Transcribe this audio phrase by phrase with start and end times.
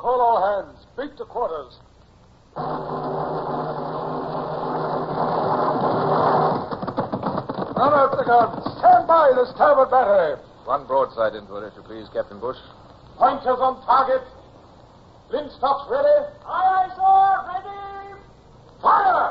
[0.00, 0.80] Call all hands.
[0.96, 1.74] Beat to quarters.
[7.76, 8.64] Run out the guns.
[8.80, 10.36] Stand by the starboard battery.
[10.64, 12.56] One broadside into it, if you please, Captain Bush.
[13.18, 14.22] Pointers on target.
[15.28, 16.08] Linstocks ready.
[16.48, 17.44] Aye, aye, sir.
[17.52, 18.16] Ready.
[18.80, 19.30] Fire!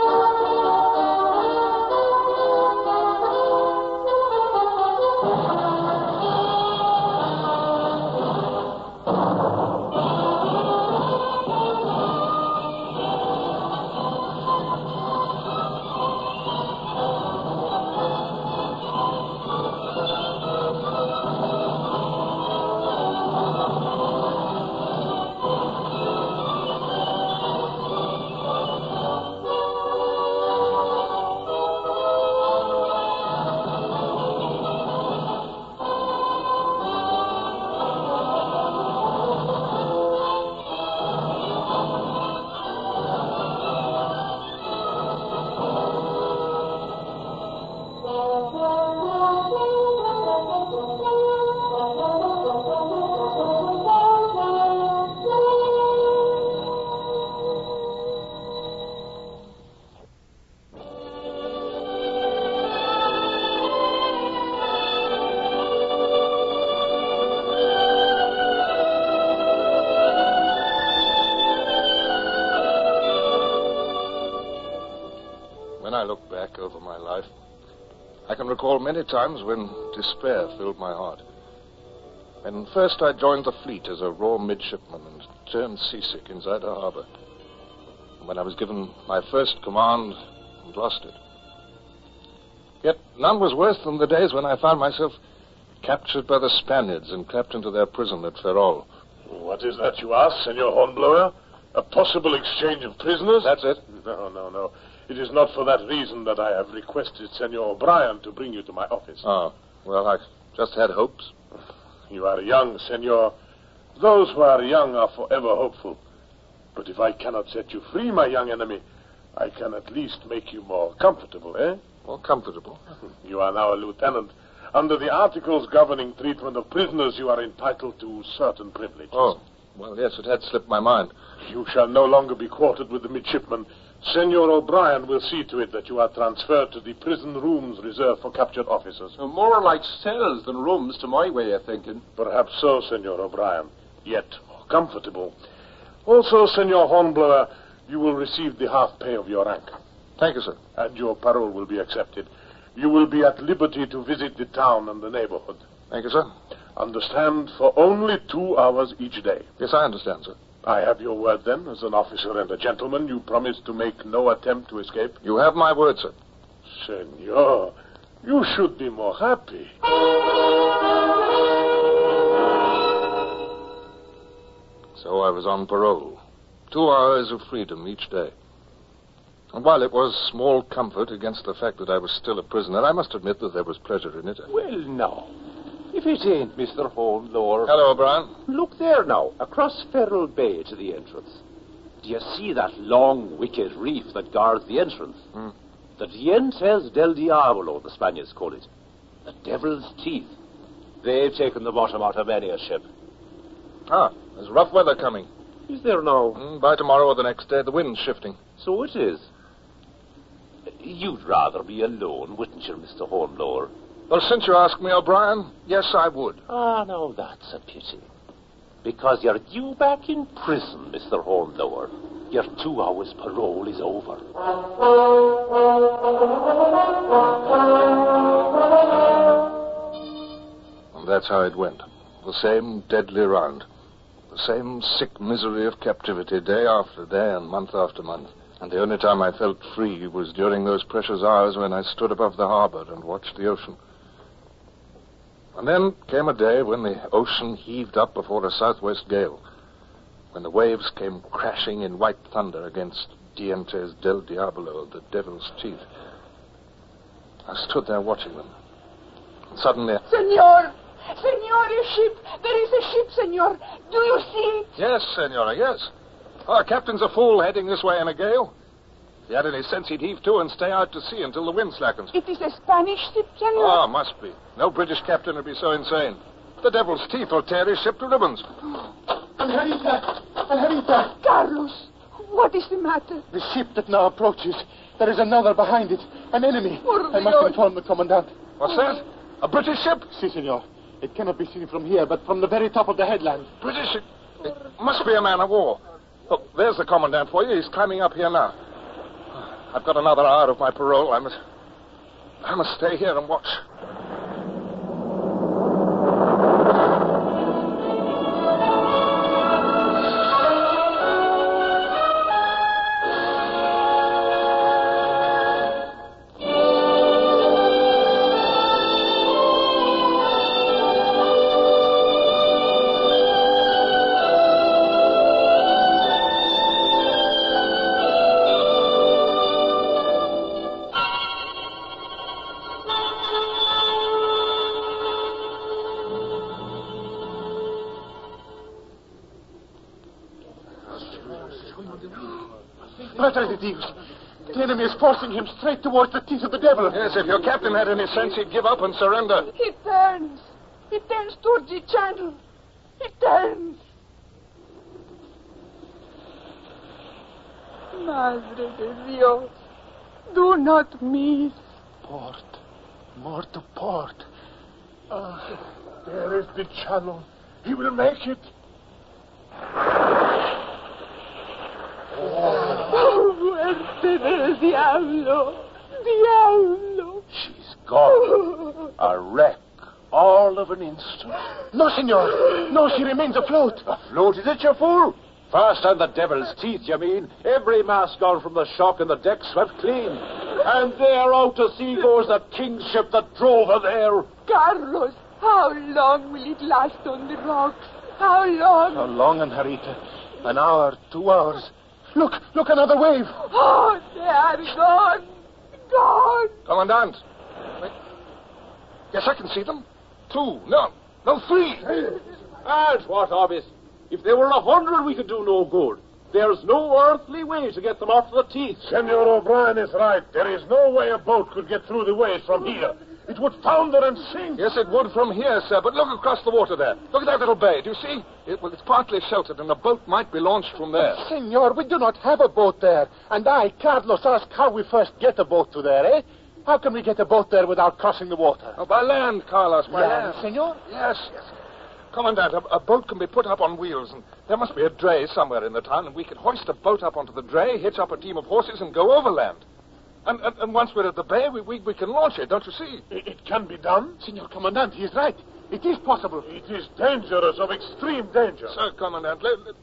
[76.41, 77.25] Back over my life,
[78.27, 81.21] I can recall many times when despair filled my heart.
[82.41, 86.73] When first I joined the fleet as a raw midshipman and turned seasick inside a
[86.73, 87.05] harbor.
[88.17, 90.13] And when I was given my first command
[90.65, 91.13] and lost it.
[92.83, 95.11] Yet none was worse than the days when I found myself
[95.83, 98.87] captured by the Spaniards and clapped into their prison at Ferrol.
[99.29, 101.33] What is that you ask, Senor Hornblower?
[101.75, 103.43] A possible exchange of prisoners?
[103.45, 103.77] That's it.
[104.03, 104.71] No, no, no.
[105.11, 108.63] It is not for that reason that I have requested Senor O'Brien to bring you
[108.63, 109.21] to my office.
[109.25, 110.15] Oh, well, I
[110.55, 111.33] just had hopes.
[112.09, 113.33] You are young, Senor.
[114.01, 115.99] Those who are young are forever hopeful.
[116.77, 118.79] But if I cannot set you free, my young enemy,
[119.35, 121.75] I can at least make you more comfortable, eh?
[122.07, 122.79] More comfortable.
[123.25, 124.31] You are now a lieutenant.
[124.73, 129.11] Under the articles governing treatment of prisoners, you are entitled to certain privileges.
[129.11, 129.41] Oh,
[129.75, 131.11] well, yes, it had slipped my mind.
[131.49, 133.65] You shall no longer be quartered with the midshipmen.
[134.03, 138.21] Senor O'Brien will see to it that you are transferred to the prison rooms reserved
[138.21, 139.15] for captured officers.
[139.19, 142.01] Uh, more like cells than rooms, to my way of thinking.
[142.15, 143.69] Perhaps so, Senor O'Brien.
[144.03, 145.35] Yet more comfortable.
[146.05, 147.47] Also, Senor Hornblower,
[147.87, 149.63] you will receive the half pay of your rank.
[150.19, 150.57] Thank you, sir.
[150.77, 152.27] And your parole will be accepted.
[152.75, 155.57] You will be at liberty to visit the town and the neighborhood.
[155.91, 156.23] Thank you, sir.
[156.75, 159.43] Understand, for only two hours each day.
[159.59, 160.35] Yes, I understand, sir.
[160.63, 163.07] I have your word, then, as an officer and a gentleman.
[163.07, 165.17] You promise to make no attempt to escape?
[165.23, 166.13] You have my word, sir.
[166.85, 167.73] Senor,
[168.25, 169.67] you should be more happy.
[175.01, 176.19] So I was on parole.
[176.71, 178.29] Two hours of freedom each day.
[179.53, 182.85] And while it was small comfort against the fact that I was still a prisoner,
[182.85, 184.39] I must admit that there was pleasure in it.
[184.47, 185.27] Well, now,
[186.01, 186.91] if it ain't Mr.
[186.91, 187.65] Hornblower.
[187.67, 188.35] Hello, O'Brien.
[188.47, 191.29] Look there now, across Ferrol Bay to the entrance.
[192.03, 195.17] Do you see that long, wicked reef that guards the entrance?
[195.33, 195.49] Hmm.
[195.99, 198.65] The Dientes del Diablo, the Spaniards call it.
[199.25, 200.27] The devil's teeth.
[201.05, 202.81] They've taken the bottom out of many a ship.
[203.87, 205.27] Ah, there's rough weather coming.
[205.69, 206.33] Is there now?
[206.35, 208.35] Mm, by tomorrow or the next day, the wind's shifting.
[208.63, 209.19] So it is.
[210.79, 213.07] You'd rather be alone, wouldn't you, Mr.
[213.07, 213.69] Hornblower?
[214.11, 216.41] Well, since you ask me, O'Brien, yes, I would.
[216.49, 218.01] Ah, no, that's a pity.
[218.83, 221.23] Because you're due back in prison, Mr.
[221.23, 221.89] Hornblower.
[222.29, 224.17] Your two hours parole is over.
[230.97, 231.81] And that's how it went.
[232.25, 233.63] The same deadly round.
[234.29, 238.27] The same sick misery of captivity day after day and month after month.
[238.59, 242.11] And the only time I felt free was during those precious hours when I stood
[242.11, 243.77] above the harbor and watched the ocean.
[245.57, 249.39] And then came a day when the ocean heaved up before a southwest gale,
[250.31, 253.07] when the waves came crashing in white thunder against
[253.37, 255.79] Dientes del Diablo, the devil's teeth.
[257.47, 258.47] I stood there watching them.
[259.49, 260.73] And suddenly, Senor!
[261.15, 262.15] Senor, a ship.
[262.43, 263.59] There is a ship, senor.
[263.91, 264.67] Do you see it?
[264.77, 265.89] Yes, Senora, yes.
[266.47, 268.53] Our captain's a fool heading this way in a gale.
[269.31, 271.53] If he had any sense, he'd heave to and stay out to sea until the
[271.53, 272.11] wind slackens.
[272.13, 273.63] It is a Spanish ship, senor.
[273.63, 274.33] Oh, ah, must be.
[274.57, 276.17] No British captain would be so insane.
[276.61, 278.43] The devil's teeth will tear his ship to ribbons.
[279.39, 280.19] Angelita!
[280.35, 281.15] Angelita!
[281.23, 281.87] Carlos,
[282.27, 283.23] what is the matter?
[283.31, 284.53] The ship that now approaches.
[284.99, 286.01] There is another behind it.
[286.33, 286.81] An enemy.
[286.83, 287.47] Por I must Dios.
[287.51, 288.27] inform the commandant.
[288.57, 289.01] What's that?
[289.43, 290.03] A British ship?
[290.19, 290.61] Si, senor.
[291.01, 293.47] It cannot be seen from here, but from the very top of the headland.
[293.61, 294.03] British ship?
[294.43, 295.79] It must be a man of war.
[296.29, 297.55] Look, there's the commandant for you.
[297.55, 298.70] He's climbing up here now.
[299.73, 301.13] I've got another hour of my parole.
[301.13, 301.37] I must.
[302.43, 303.45] I must stay here and watch.
[343.61, 343.93] Padre de Dios.
[344.47, 346.91] The enemy is forcing him straight towards the teeth of the devil.
[346.93, 349.51] Yes, if your captain had any sense, he'd give up and surrender.
[349.53, 350.39] He turns.
[350.89, 352.33] He turns towards the channel.
[353.01, 353.77] He turns.
[358.03, 359.49] Madre de Dios,
[360.33, 361.53] do not miss.
[362.03, 362.35] Port.
[363.17, 364.23] More to port.
[365.11, 367.23] Ah, there is the channel.
[367.63, 368.39] He will make it.
[372.93, 375.65] Oh, muerte del diablo.
[376.03, 377.23] Diablo.
[377.31, 378.91] She's gone.
[378.99, 379.57] A wreck.
[380.11, 381.33] All of an instant.
[381.73, 382.69] No, senor.
[382.71, 383.81] No, she remains afloat.
[383.87, 385.15] Afloat, is it, you fool?
[385.51, 387.29] Fast on the devil's teeth, you mean.
[387.43, 390.11] Every mast gone from the shock and the deck swept clean.
[390.11, 394.23] And there out to sea goes the king's ship that drove her there.
[394.47, 397.85] Carlos, how long will it last on the rocks?
[398.17, 398.95] How long?
[398.95, 399.95] How long, Angelita?
[400.45, 401.69] An hour, two hours.
[402.15, 403.25] Look, look, another wave.
[403.27, 405.27] Oh, they are gone.
[405.89, 406.47] Gone.
[406.65, 407.15] Commandant.
[407.81, 407.91] Wait.
[409.13, 409.85] Yes, I can see them.
[410.31, 410.59] Two.
[410.67, 410.93] No.
[411.25, 411.75] No, three.
[411.83, 413.63] And what of it?
[414.09, 415.99] If there were a hundred, we could do no good.
[416.33, 418.77] There's no earthly way to get them off the teeth.
[418.89, 420.23] Senor O'Brien is right.
[420.33, 422.93] There is no way a boat could get through the waves from here.
[423.29, 424.59] It would founder and sink.
[424.59, 426.95] Yes, it would from here, sir, but look across the water there.
[427.13, 427.81] Look at that little bay.
[427.81, 428.23] Do you see?
[428.47, 431.15] It, well, it's partly sheltered, and a boat might be launched from there.
[431.29, 433.07] Senor, we do not have a boat there.
[433.29, 436.21] And I, Carlos, ask how we first get a boat to there, eh?
[436.65, 438.73] How can we get a boat there without crossing the water?
[438.77, 440.35] Oh, by land, Carlos, by Land, land.
[440.41, 440.77] senor?
[440.89, 441.43] Yes, yes.
[442.13, 444.89] Commandant, a, a boat can be put up on wheels, and there must be a
[444.89, 447.77] dray somewhere in the town, and we could hoist a boat up onto the dray,
[447.79, 449.57] hitch up a team of horses, and go overland.
[450.25, 452.65] And, and, and once we're at the bay, we, we, we can launch it, don't
[452.65, 452.99] you see?
[453.09, 454.17] It, it can be done.
[454.23, 455.35] Senor Commandant, he is right.
[455.71, 456.43] It is possible.
[456.47, 458.67] It is dangerous, of extreme danger.
[458.75, 459.75] Sir, Commandant, let, let,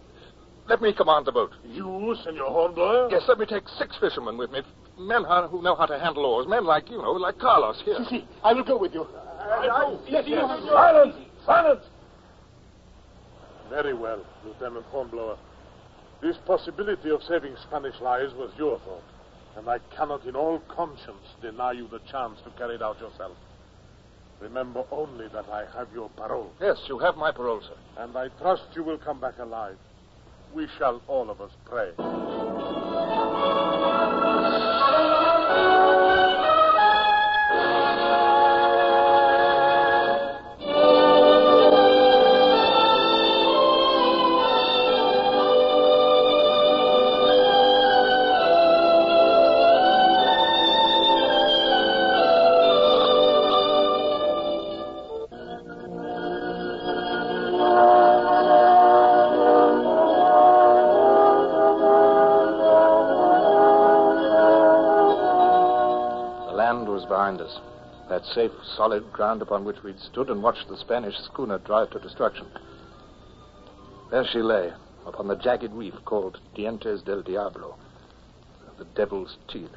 [0.69, 1.51] let me command the boat.
[1.65, 3.09] You, Senor Hornblower?
[3.11, 4.61] Yes, let me take six fishermen with me.
[4.99, 6.47] Men who know how to handle oars.
[6.49, 7.97] Men like you know, like Carlos here.
[8.09, 9.07] Si, si, I will go with you.
[10.09, 10.45] Yes, yes.
[10.69, 11.15] Silence!
[11.47, 11.85] Silence!
[13.71, 15.39] Very well, Lieutenant Hornblower.
[16.21, 19.03] This possibility of saving Spanish lives was your thought,
[19.59, 23.37] and I cannot in all conscience deny you the chance to carry it out yourself.
[24.41, 28.03] Remember only that I have your parole, Yes, you have my parole, sir.
[28.03, 29.77] and I trust you will come back alive.
[30.55, 31.91] We shall all of us pray.
[66.59, 67.57] Land was behind us.
[68.09, 72.01] That safe, solid ground upon which we'd stood and watched the Spanish schooner drive to
[72.01, 72.47] destruction.
[74.11, 74.73] There she lay,
[75.07, 77.77] upon the jagged reef called Dientes del Diablo,
[78.77, 79.71] the Devil's Teeth.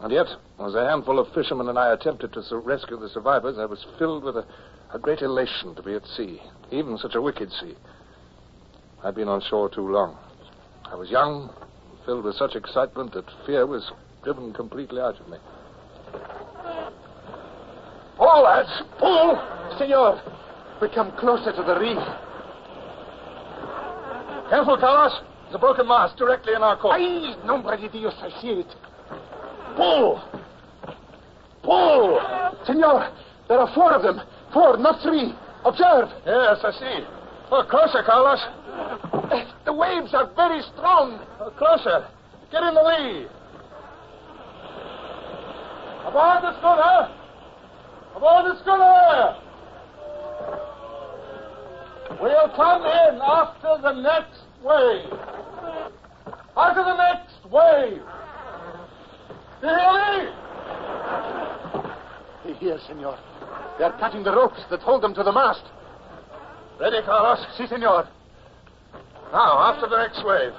[0.00, 0.26] And yet,
[0.60, 4.24] as a handful of fishermen and I attempted to rescue the survivors, I was filled
[4.24, 4.44] with a,
[4.92, 7.74] a great elation to be at sea, even such a wicked sea.
[9.02, 10.18] I'd been on shore too long.
[10.84, 11.50] I was young,
[12.04, 13.90] filled with such excitement that fear was
[14.22, 15.38] driven completely out of me.
[18.18, 18.82] Pull, uh, lads!
[18.98, 19.78] Pull!
[19.78, 20.20] Senor,
[20.82, 22.02] we come closer to the reef.
[24.50, 25.20] Careful, Carlos.
[25.44, 26.96] There's a broken mast directly in our course.
[26.98, 28.74] Ay, nombre de Dios, I see it.
[29.76, 30.20] Pull!
[31.62, 32.20] Pull!
[32.66, 33.14] Senor,
[33.46, 34.20] there are four of them.
[34.52, 35.32] Four, not three.
[35.64, 36.08] Observe.
[36.26, 37.06] Yes, I see.
[37.52, 38.40] Oh, closer, Carlos.
[39.32, 41.24] Eh, the waves are very strong.
[41.40, 42.08] Oh, closer.
[42.50, 43.26] Get in the lee.
[46.04, 47.17] Aboard the schooner!
[48.16, 49.36] Aboard the schooner!
[52.20, 55.12] We'll come in after the next wave.
[56.56, 58.02] After the next wave.
[59.60, 60.38] Do you hear me?
[62.58, 63.16] Here, senor.
[63.78, 65.62] They are cutting the ropes that hold them to the mast.
[66.80, 67.46] Ready, Carlos?
[67.56, 68.08] Si, senor.
[69.30, 70.54] Now, after the next wave.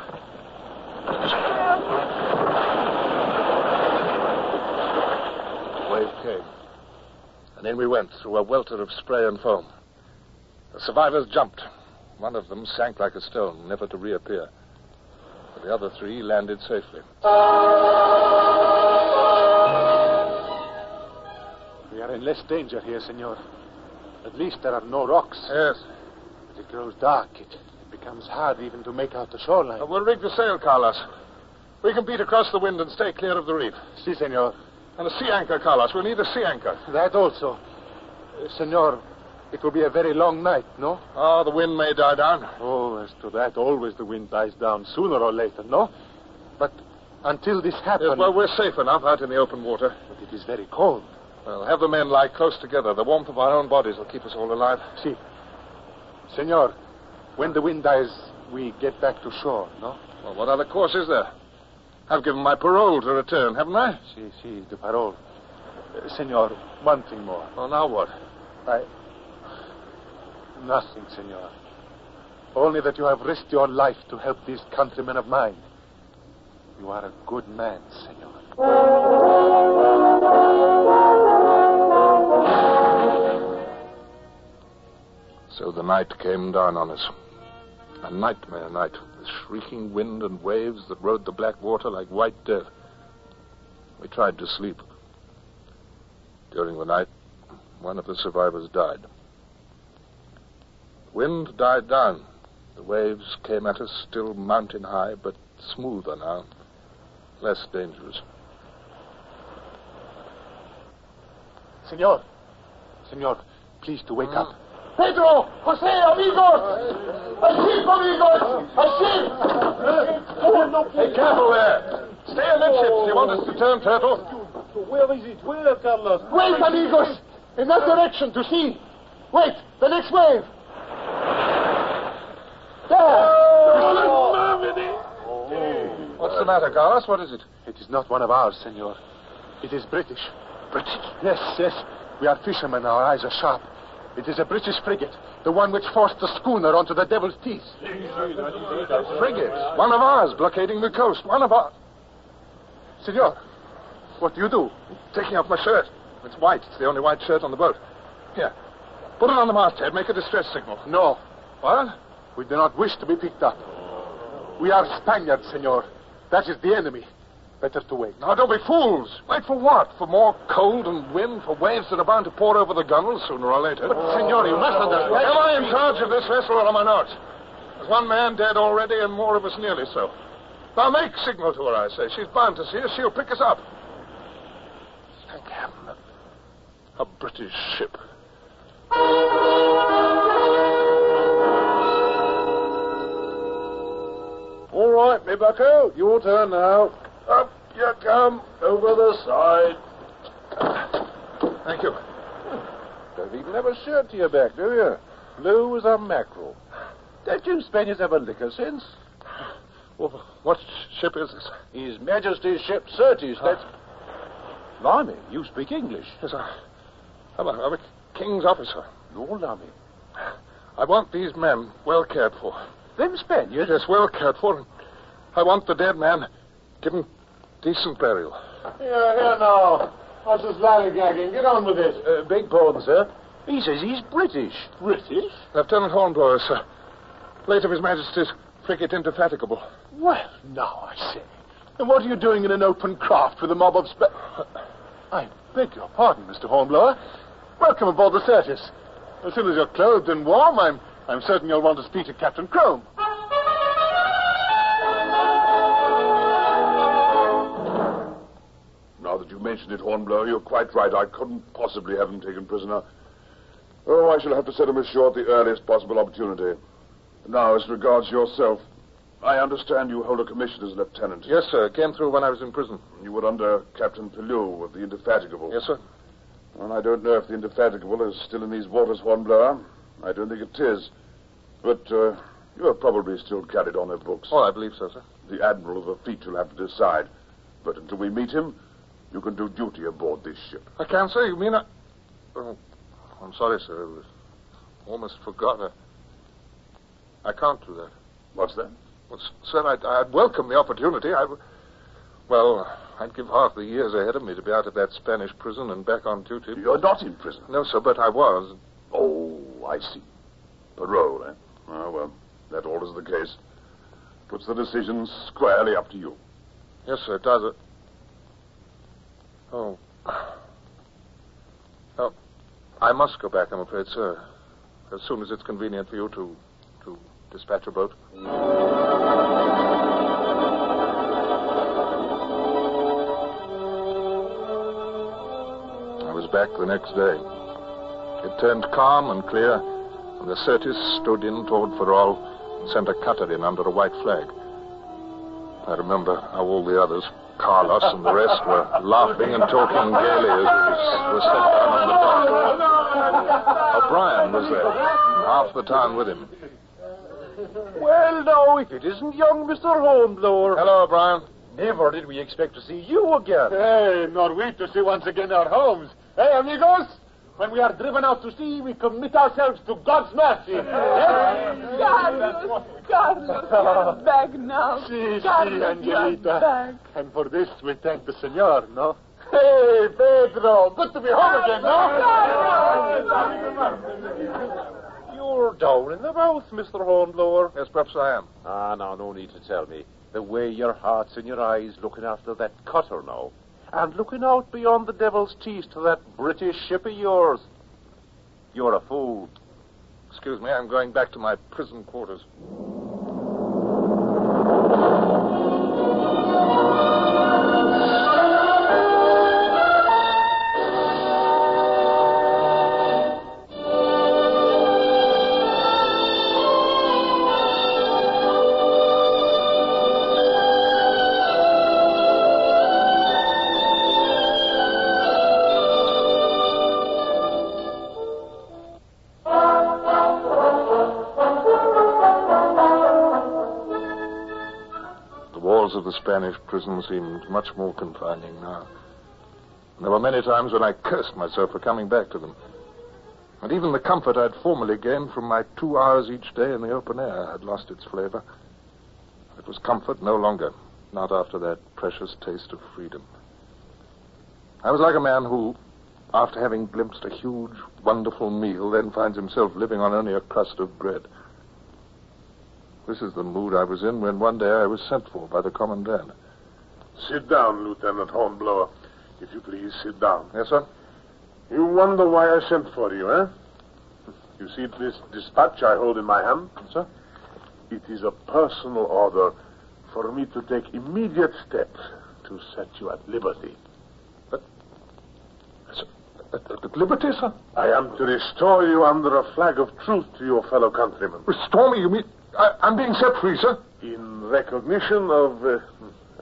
[5.75, 6.58] The wave came.
[7.59, 9.65] And in we went through a welter of spray and foam.
[10.73, 11.61] The survivors jumped.
[12.17, 14.47] One of them sank like a stone, never to reappear.
[15.53, 17.01] But the other three landed safely.
[21.91, 23.37] We are in less danger here, senor.
[24.25, 25.37] At least there are no rocks.
[25.53, 25.75] Yes.
[26.47, 27.29] But it grows dark.
[27.41, 29.81] It, it becomes hard even to make out the shoreline.
[29.81, 30.95] Uh, we'll rig the sail, Carlos.
[31.83, 33.73] We can beat across the wind and stay clear of the reef.
[34.05, 34.53] Si, senor.
[34.99, 35.91] And a sea anchor, Carlos.
[35.95, 36.77] We'll need a sea anchor.
[36.91, 37.51] That also.
[37.53, 39.01] Uh, senor,
[39.53, 40.99] it will be a very long night, no?
[41.15, 42.45] Oh, the wind may die down.
[42.59, 45.89] Oh, as to that, always the wind dies down sooner or later, no?
[46.59, 46.73] But
[47.23, 48.09] until this happens.
[48.09, 49.95] Yes, well, we're safe enough out in the open water.
[50.09, 51.03] But it is very cold.
[51.45, 52.93] Well, have the men lie close together.
[52.93, 54.79] The warmth of our own bodies will keep us all alive.
[55.01, 55.15] Si.
[56.35, 56.75] Senor,
[57.37, 58.09] when the wind dies,
[58.51, 59.97] we get back to shore, no?
[60.25, 61.31] Well, what other course is there?
[62.09, 63.99] I've given my parole to return, haven't I?
[64.15, 65.15] Si, si, the parole.
[65.95, 66.49] Uh, senor,
[66.81, 67.47] one thing more.
[67.55, 68.09] Well, now what?
[68.67, 68.83] I.
[70.63, 71.51] Nothing, senor.
[72.55, 75.55] Only that you have risked your life to help these countrymen of mine.
[76.79, 78.33] You are a good man, senor.
[85.51, 87.07] So the night came down on us.
[88.03, 92.45] A nightmare night, with shrieking wind and waves that rode the black water like white
[92.45, 92.67] death.
[94.01, 94.81] We tried to sleep.
[96.51, 97.07] During the night,
[97.81, 99.01] one of the survivors died.
[101.05, 102.23] The wind died down.
[102.75, 105.35] The waves came at us still mountain high, but
[105.75, 106.45] smoother now,
[107.41, 108.21] less dangerous.
[111.89, 112.23] Senor.
[113.09, 113.41] Senor,
[113.81, 114.37] please to wake hmm.
[114.37, 114.55] up.
[114.97, 115.49] Pedro!
[115.63, 116.61] Jose, amigos!
[117.39, 118.41] A ship, amigos!
[118.73, 119.23] A ship!
[120.95, 122.09] Hey, careful there.
[122.27, 123.07] Stay amidships.
[123.07, 124.17] You want us to turn, Turtle?
[124.89, 125.43] Where is it?
[125.43, 126.21] Where, Carlos?
[126.31, 127.19] Wait, amigos!
[127.57, 128.77] In that direction, to sea.
[129.33, 130.43] Wait, the next wave.
[132.89, 133.49] There!
[136.17, 137.07] What's the matter, Carlos?
[137.07, 137.41] What is it?
[137.67, 138.95] It is not one of ours, senor.
[139.63, 140.19] It is British.
[140.71, 140.91] British?
[141.23, 141.73] Yes, yes.
[142.21, 142.85] We are fishermen.
[142.85, 143.61] Our eyes are sharp.
[144.17, 145.13] It is a British frigate,
[145.43, 147.61] the one which forced the schooner onto the Devil's Teeth.
[147.79, 149.51] Frigate.
[149.77, 151.25] One of ours blockading the coast.
[151.25, 151.71] One of our.
[153.05, 153.37] Senor,
[154.19, 154.69] what do you do?
[155.15, 155.85] Taking off my shirt.
[156.25, 156.61] It's white.
[156.67, 157.75] It's the only white shirt on the boat.
[158.35, 158.51] Here.
[159.19, 159.93] Put it on the masthead.
[159.93, 160.79] Make a distress signal.
[160.87, 161.17] No,
[161.61, 161.97] What?
[162.37, 163.57] we do not wish to be picked up.
[164.61, 165.85] We are Spaniards, senor.
[166.31, 167.05] That is the enemy.
[167.61, 168.17] Better to wait.
[168.21, 169.21] Now, don't be fools.
[169.27, 169.91] Wait for what?
[169.97, 171.43] For more cold and wind?
[171.43, 173.87] For waves that are bound to pour over the gunwale sooner or later?
[173.87, 175.11] But, senor, you must understand.
[175.11, 177.07] Am I in charge of this vessel or am I not?
[177.75, 180.09] There's one man dead already and more of us nearly so.
[180.77, 182.07] Now make signal to her, I say.
[182.15, 182.91] She's bound to see us.
[182.95, 183.59] She'll pick us up.
[185.27, 185.97] Thank heaven.
[186.97, 187.97] A, a British ship.
[194.71, 195.91] All right, me bucko.
[195.97, 197.08] Your turn now.
[197.29, 198.41] Up you come.
[198.61, 199.75] Over the side.
[201.65, 201.93] Thank you.
[203.15, 204.95] Don't even have a shirt to your back, do you?
[205.41, 206.55] Blue as a mackerel.
[207.25, 208.83] Don't you Spaniards have a liquor sense?
[209.97, 210.57] Well, what
[210.99, 211.49] ship is this?
[211.73, 213.45] His Majesty's ship Certes, ah.
[213.45, 213.63] that's...
[214.81, 216.07] Blimey, you speak English.
[216.21, 216.57] Yes, I,
[217.37, 217.79] I'm a, I'm a
[218.17, 218.85] king's officer.
[219.13, 219.65] Lord, lummy.
[220.77, 222.53] I want these men well cared for.
[222.97, 223.69] Them Spaniards?
[223.69, 224.65] Yes, well cared for.
[225.35, 226.27] I want the dead man
[226.81, 227.05] given
[227.61, 228.35] decent burial.
[228.77, 229.93] Here, here now.
[230.23, 231.31] What's this lollygagging?
[231.31, 231.95] Get on with it.
[232.05, 233.09] Uh, beg pardon, sir.
[233.45, 234.53] He says he's British.
[234.79, 235.31] British?
[235.55, 236.61] Lieutenant Hornblower, sir.
[237.47, 238.31] Late of His Majesty's
[238.65, 239.61] frigate Indefatigable.
[239.93, 241.21] Well, now I say.
[241.79, 244.07] And what are you doing in an open craft with a mob of spa...
[245.11, 246.45] I beg your pardon, Mr.
[246.45, 246.97] Hornblower.
[247.59, 248.69] Welcome aboard the Certis.
[249.25, 252.13] As soon as you're clothed and warm, I'm, I'm certain you'll want to speak to
[252.13, 252.83] Captain Crome.
[259.39, 260.93] You mention it, Hornblower, you're quite right.
[260.93, 262.81] I couldn't possibly have him taken prisoner.
[263.87, 266.59] Oh, I shall have to set him ashore at the earliest possible opportunity.
[267.27, 268.59] Now, as regards yourself,
[269.23, 271.25] I understand you hold a commission as lieutenant.
[271.27, 271.69] Yes, sir.
[271.69, 272.79] Came through when I was in prison.
[273.03, 275.51] You were under Captain Pellew of the Indefatigable.
[275.53, 275.79] Yes, sir.
[276.55, 279.59] Well, I don't know if the Indefatigable is still in these waters, Hornblower.
[280.03, 280.89] I don't think it is.
[281.63, 282.15] But uh,
[282.57, 284.29] you are probably still carried on her books.
[284.31, 285.03] Oh, I believe so, sir.
[285.29, 287.07] The Admiral of the fleet will have to decide.
[287.63, 288.55] But until we meet him,
[289.13, 290.67] you can do duty aboard this ship.
[290.79, 291.25] I can't, sir.
[291.25, 291.63] You mean I...
[292.35, 292.57] Oh,
[293.21, 293.83] I'm sorry, sir.
[293.83, 294.05] I was
[294.85, 295.59] almost forgot.
[295.59, 297.89] I, I can't do that.
[298.33, 298.69] What's that?
[299.09, 301.13] Well, sir, I'd, I'd welcome the opportunity.
[301.13, 301.25] I,
[302.29, 305.31] well, I'd give half the years ahead of me to be out of that Spanish
[305.39, 306.53] prison and back on duty.
[306.57, 307.43] You're not in prison.
[307.49, 308.55] No, sir, but I was.
[308.93, 310.03] Oh, I see.
[310.75, 311.33] Parole, eh?
[311.67, 312.13] Oh, well,
[312.51, 313.35] that alters the case.
[314.27, 316.15] Puts the decision squarely up to you.
[316.87, 317.43] Yes, sir, it does.
[317.43, 317.55] It.
[319.51, 319.77] Oh.
[321.97, 322.13] Oh,
[322.81, 324.23] I must go back, I'm afraid, sir.
[324.93, 326.35] As soon as it's convenient for you to
[326.85, 326.97] to
[327.31, 327.93] dispatch a boat.
[328.15, 328.19] I
[336.13, 337.17] was back the next day.
[338.27, 342.17] It turned calm and clear, and the Certis stood in toward Ferrol
[342.61, 344.27] and sent a cutter in under a white flag.
[345.67, 347.03] I remember how all the others,
[347.39, 351.87] Carlos and the rest, were laughing and talking gaily as we were set down on
[351.87, 352.29] the dock.
[353.83, 356.27] O'Brien was there, and half the town with him.
[357.79, 359.79] Well, now, if it isn't young Mr.
[359.79, 360.57] Hornblower.
[360.57, 361.21] Hello, O'Brien.
[361.55, 363.51] Never did we expect to see you again.
[363.51, 365.89] Hey, not we to see once again our homes.
[366.15, 366.87] Hey, amigos,
[367.39, 370.51] when we are driven out to sea, we commit ourselves to God's mercy.
[370.51, 370.65] Yes?
[371.79, 374.83] Carlos, Carlos, you're back now.
[374.85, 376.39] Si, si, Carlos, you're Angelita.
[376.41, 376.75] back.
[376.95, 378.97] And for this, we thank the senor, no?
[379.31, 381.79] Hey, Pedro, good to be home again, no?
[385.15, 386.83] You're down in the mouth, Mr.
[386.83, 387.53] Hornblower.
[387.55, 388.27] Yes, perhaps I am.
[388.45, 389.85] Ah, now, no need to tell me.
[390.11, 393.31] The way your heart's in your eyes looking after that cutter now.
[393.71, 397.39] And looking out beyond the devil's teeth to that British ship of yours.
[398.53, 399.29] You're a fool.
[400.09, 402.21] Excuse me, I'm going back to my prison quarters.
[436.09, 438.67] Spanish prison seemed much more confining now.
[439.75, 442.35] And there were many times when I cursed myself for coming back to them.
[443.43, 446.71] And even the comfort I'd formerly gained from my two hours each day in the
[446.71, 448.23] open air had lost its flavor.
[449.37, 450.51] It was comfort no longer,
[450.93, 453.03] not after that precious taste of freedom.
[454.63, 455.55] I was like a man who,
[456.11, 460.57] after having glimpsed a huge, wonderful meal, then finds himself living on only a crust
[460.57, 461.03] of bread.
[462.89, 465.41] This is the mood I was in when one day I was sent for by
[465.41, 466.09] the commandant.
[467.07, 468.67] Sit down, Lieutenant Hornblower.
[469.21, 470.27] If you please, sit down.
[470.33, 470.65] Yes, sir?
[471.51, 473.27] You wonder why I sent for you, eh?
[474.39, 476.49] You see this dispatch I hold in my hand?
[476.73, 476.87] Sir?
[477.69, 479.35] It is a personal order
[479.93, 481.79] for me to take immediate steps
[482.27, 483.55] to set you at liberty.
[484.33, 484.41] At,
[486.33, 487.31] at, at liberty, sir?
[487.55, 491.21] I am to restore you under a flag of truce to your fellow countrymen.
[491.27, 492.03] Restore me, you mean?
[492.39, 493.61] I, I'm being set free, sir?
[493.81, 495.43] In recognition of.
[495.43, 495.59] Uh,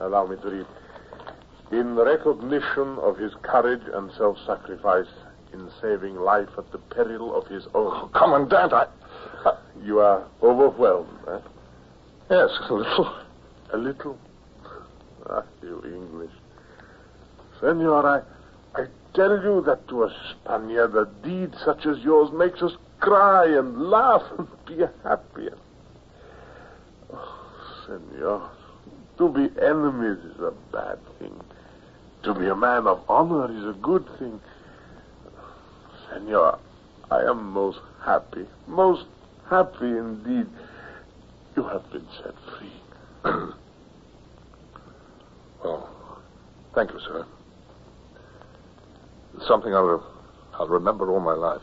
[0.00, 0.66] allow me to read.
[1.70, 5.06] In recognition of his courage and self sacrifice
[5.52, 8.10] in saving life at the peril of his own.
[8.10, 8.86] Commandant, I.
[9.82, 11.38] You are overwhelmed, eh?
[12.30, 13.14] Yes, a little.
[13.72, 14.18] A little?
[15.30, 16.32] Ah, you English.
[17.60, 22.60] Senor, I, I tell you that to a Spaniard, a deed such as yours makes
[22.60, 25.48] us cry and laugh and be happy.
[25.52, 25.67] Oh,
[27.88, 28.50] senor,
[29.18, 31.34] to be enemies is a bad thing.
[32.24, 34.40] To be a man of honor is a good thing.
[36.10, 36.58] Senor,
[37.10, 39.06] I am most happy, most
[39.48, 40.46] happy indeed.
[41.56, 42.72] You have been set free.
[45.64, 45.88] Oh,
[46.72, 47.26] thank you, sir.
[49.36, 50.06] It's something I'll,
[50.54, 51.62] I'll remember all my life.